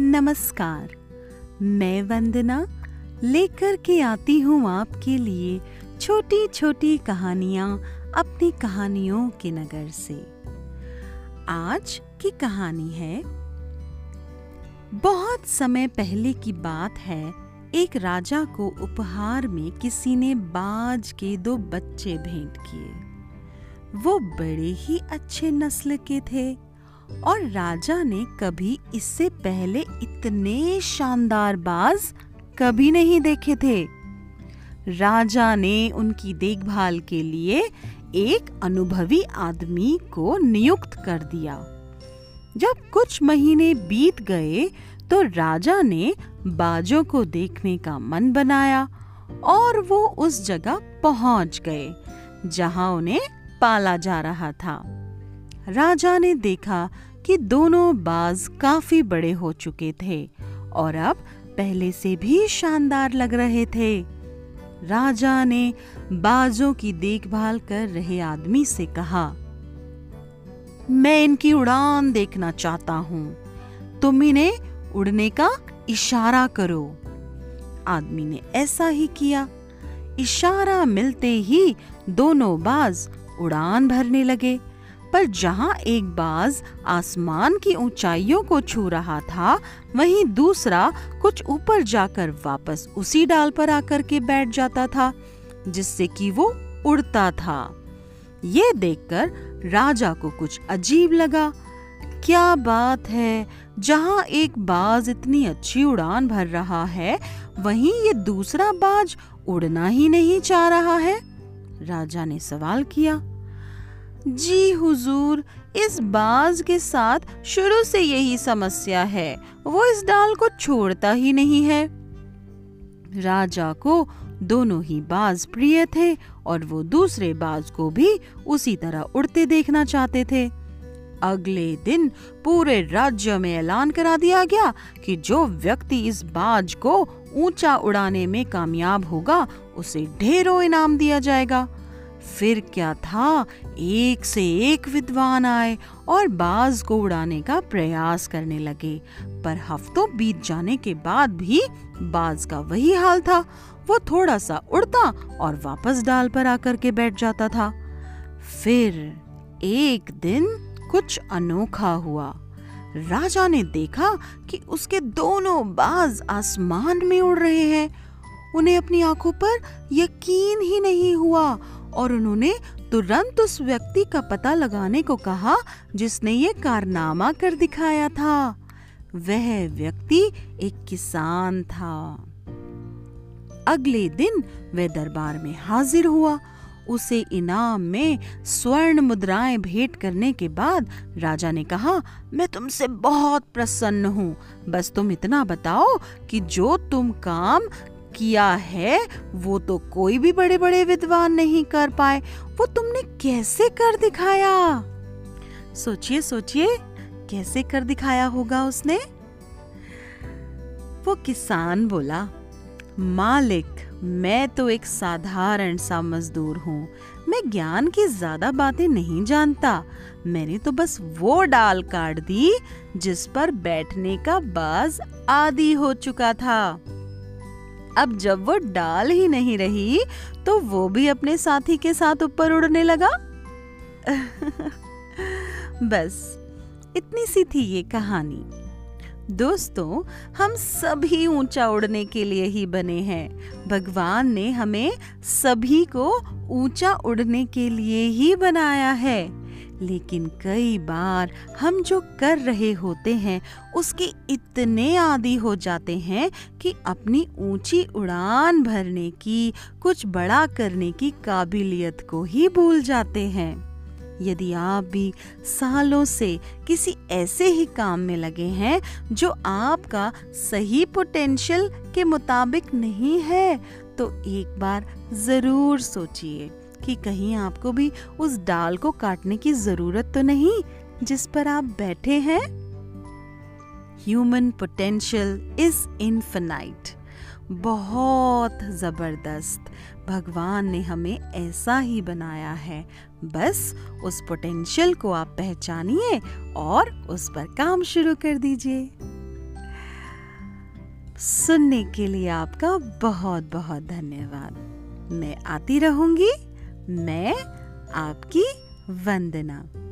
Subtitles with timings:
[0.00, 0.90] नमस्कार।
[1.62, 2.66] मैं वंदना,
[3.22, 5.60] लेकर के आती हूँ आपके लिए
[6.00, 7.82] छोटी छोटी कहानियाँ
[8.16, 10.14] अपनी कहानियों के नगर से।
[11.48, 13.22] आज की कहानी है,
[14.94, 17.32] बहुत समय पहले की बात है,
[17.74, 24.72] एक राजा को उपहार में किसी ने बाज के दो बच्चे भेंट किए। वो बड़े
[24.78, 26.69] ही अच्छे नस्ल के थे।
[27.24, 32.12] और राजा ने कभी इससे पहले इतने शानदार बाज
[32.58, 33.82] कभी नहीं देखे थे।
[34.88, 37.62] राजा ने उनकी देखभाल के लिए
[38.16, 41.56] एक अनुभवी आदमी को नियुक्त कर दिया।
[42.56, 44.68] जब कुछ महीने बीत गए
[45.10, 46.14] तो राजा ने
[46.46, 48.88] बाजों को देखने का मन बनाया
[49.44, 51.90] और वो उस जगह पहुँच गए,
[52.46, 53.20] जहाँ उन्हें
[53.60, 54.76] पाला जा रहा था।
[55.70, 56.88] राजा ने देखा
[57.26, 60.24] कि दोनों बाज काफ़ी बड़े हो चुके थे
[60.72, 61.16] और अब
[61.56, 64.00] पहले से भी शानदार लग रहे थे।
[64.82, 65.72] राजा ने
[66.12, 69.26] बाजों की देखभाल कर रहे आदमी से कहा,
[70.90, 75.50] मैं इनकी उड़ान देखना चाहता हूँ। तुम इन्हें उड़ने का
[75.88, 76.82] इशारा करो।
[77.88, 79.48] आदमी ने ऐसा ही किया।
[80.18, 81.76] इशारा मिलते ही
[82.10, 83.08] दोनों बाज
[83.40, 84.58] उड़ान भरने लगे।
[85.12, 89.58] पर जहाँ एक बाज आसमान की ऊंचाइयों को छू रहा था,
[89.96, 95.12] वहीं दूसरा कुछ ऊपर जाकर वापस उसी डाल पर आकर के बैठ जाता था,
[95.68, 96.54] जिससे कि वो
[96.86, 97.84] उड़ता था।
[98.44, 99.30] ये देखकर
[99.64, 101.52] राजा को कुछ अजीब लगा।
[102.24, 103.46] क्या बात है,
[103.78, 107.18] जहाँ एक बाज इतनी अच्छी उड़ान भर रहा है,
[107.58, 109.16] वहीं ये दूसरा बाज
[109.48, 111.20] उड़ना ही नहीं चाह रहा है?
[111.82, 113.29] राजा ने सवाल किया।
[114.28, 115.44] जी हुजूर,
[115.76, 121.32] इस बाज के साथ शुरू से यही समस्या है। वो इस डाल को छोड़ता ही
[121.32, 121.88] नहीं है।
[123.20, 124.08] राजा को
[124.42, 126.16] दोनों ही बाज प्रिय थे
[126.46, 130.46] और वो दूसरे बाज को भी उसी तरह उड़ते देखना चाहते थे।
[131.22, 132.08] अगले दिन
[132.44, 134.72] पूरे राज्य में ऐलान करा दिया गया
[135.04, 141.18] कि जो व्यक्ति इस बाज को ऊँचा उड़ाने में कामयाब होगा, उसे ढेरों इनाम दिया
[141.18, 141.68] जाएगा।
[142.20, 143.46] फिर क्या था?
[143.78, 150.16] एक से एक विद्वान आए और बाज को उड़ाने का प्रयास करने लगे। पर हफ्तों
[150.16, 151.62] बीत जाने के बाद भी
[152.02, 153.44] बाज का वही हाल था।
[153.86, 157.72] वो थोड़ा सा उड़ता और वापस डाल पर आकर के बैठ जाता था।
[158.64, 159.20] फिर
[159.62, 160.46] एक दिन
[160.90, 162.34] कुछ अनोखा हुआ।
[162.96, 164.18] राजा ने देखा
[164.50, 168.10] कि उसके दोनों बाज आसमान में उड़ रहे हैं।
[168.56, 171.58] उन्हें अपनी आँखों पर यकीन ही नहीं हुआ
[171.94, 172.54] और उन्होंने
[172.92, 175.56] तुरंत उस व्यक्ति का पता लगाने को कहा
[175.94, 178.56] जिसने ये कारनामा कर दिखाया था।
[179.14, 182.24] वह व्यक्ति एक किसान था।
[183.68, 186.38] अगले दिन वह दरबार में हाजिर हुआ।
[186.88, 192.02] उसे इनाम में स्वर्ण मुद्राएँ भेंट करने के बाद राजा ने कहा,
[192.32, 194.36] मैं तुमसे बहुत प्रसन्न हूँ।
[194.68, 195.98] बस तुम इतना बताओ
[196.30, 197.62] कि जो तुम काम
[198.20, 199.00] किया है,
[199.34, 202.20] वो तो कोई भी बड़े बड़े विद्वान नहीं कर पाए।
[202.58, 204.84] वो तुमने कैसे कर दिखाया?
[205.74, 206.76] सोचिए सोचिए,
[207.30, 208.98] कैसे कर दिखाया होगा उसने?
[211.04, 212.28] वो किसान बोला,
[212.98, 213.66] मालिक,
[214.02, 216.88] मैं तो एक साधारण सा मजदूर हूँ।
[217.28, 219.84] मैं ज्ञान की ज़्यादा बातें नहीं जानता।
[220.26, 222.52] मैंने तो बस वो डाल काट दी,
[222.96, 226.80] जिस पर बैठने का बाज आदि हो चुका था।
[227.98, 230.00] अब जब वो डाल ही नहीं रही
[230.46, 233.10] तो वो भी अपने साथी के साथ ऊपर उड़ने लगा।
[235.82, 236.38] बस,
[236.96, 238.44] इतनी सी थी ये कहानी।
[239.34, 240.02] दोस्तों,
[240.38, 244.92] हम सभी ऊँचा उड़ने के लिए ही बने हैं। भगवान ने हमें
[245.22, 249.39] सभी को ऊँचा उड़ने के लिए ही बनाया है।
[249.82, 251.30] लेकिन कई बार
[251.60, 253.40] हम जो कर रहे होते हैं,
[253.76, 256.30] उसके इतने आदि हो जाते हैं
[256.60, 263.26] कि अपनी ऊँची उड़ान भरने की, कुछ बड़ा करने की काबिलियत को ही भूल जाते
[263.28, 263.52] हैं।
[264.22, 265.12] यदि आप भी
[265.48, 268.80] सालों से किसी ऐसे ही काम में लगे हैं,
[269.12, 273.60] जो आपका सही पोटेंशियल के मुताबिक नहीं है
[273.98, 274.86] तो एक बार
[275.16, 276.50] ज़रूर सोचिए।
[276.84, 280.62] कि कहीं आपको भी उस डाल को काटने की ज़रूरत तो नहीं
[281.02, 282.40] जिस पर आप बैठे हैं?
[284.04, 286.88] ह्यूमन पोटेंशियल इज़ इनफिनाइट
[287.52, 289.60] बहुत ज़बरदस्त।
[290.08, 292.88] भगवान ने हमें ऐसा ही बनाया है।
[293.24, 293.74] बस
[294.04, 296.20] उस पोटेंशियल को आप पहचानिए
[296.56, 298.90] और उस पर काम शुरू कर दीजिए।
[301.18, 304.52] सुनने के लिए आपका बहुत बहुत धन्यवाद।
[305.12, 306.32] मैं आती रहूँगी।
[306.90, 307.34] मैं
[307.94, 308.44] आपकी
[308.90, 309.89] वंदना।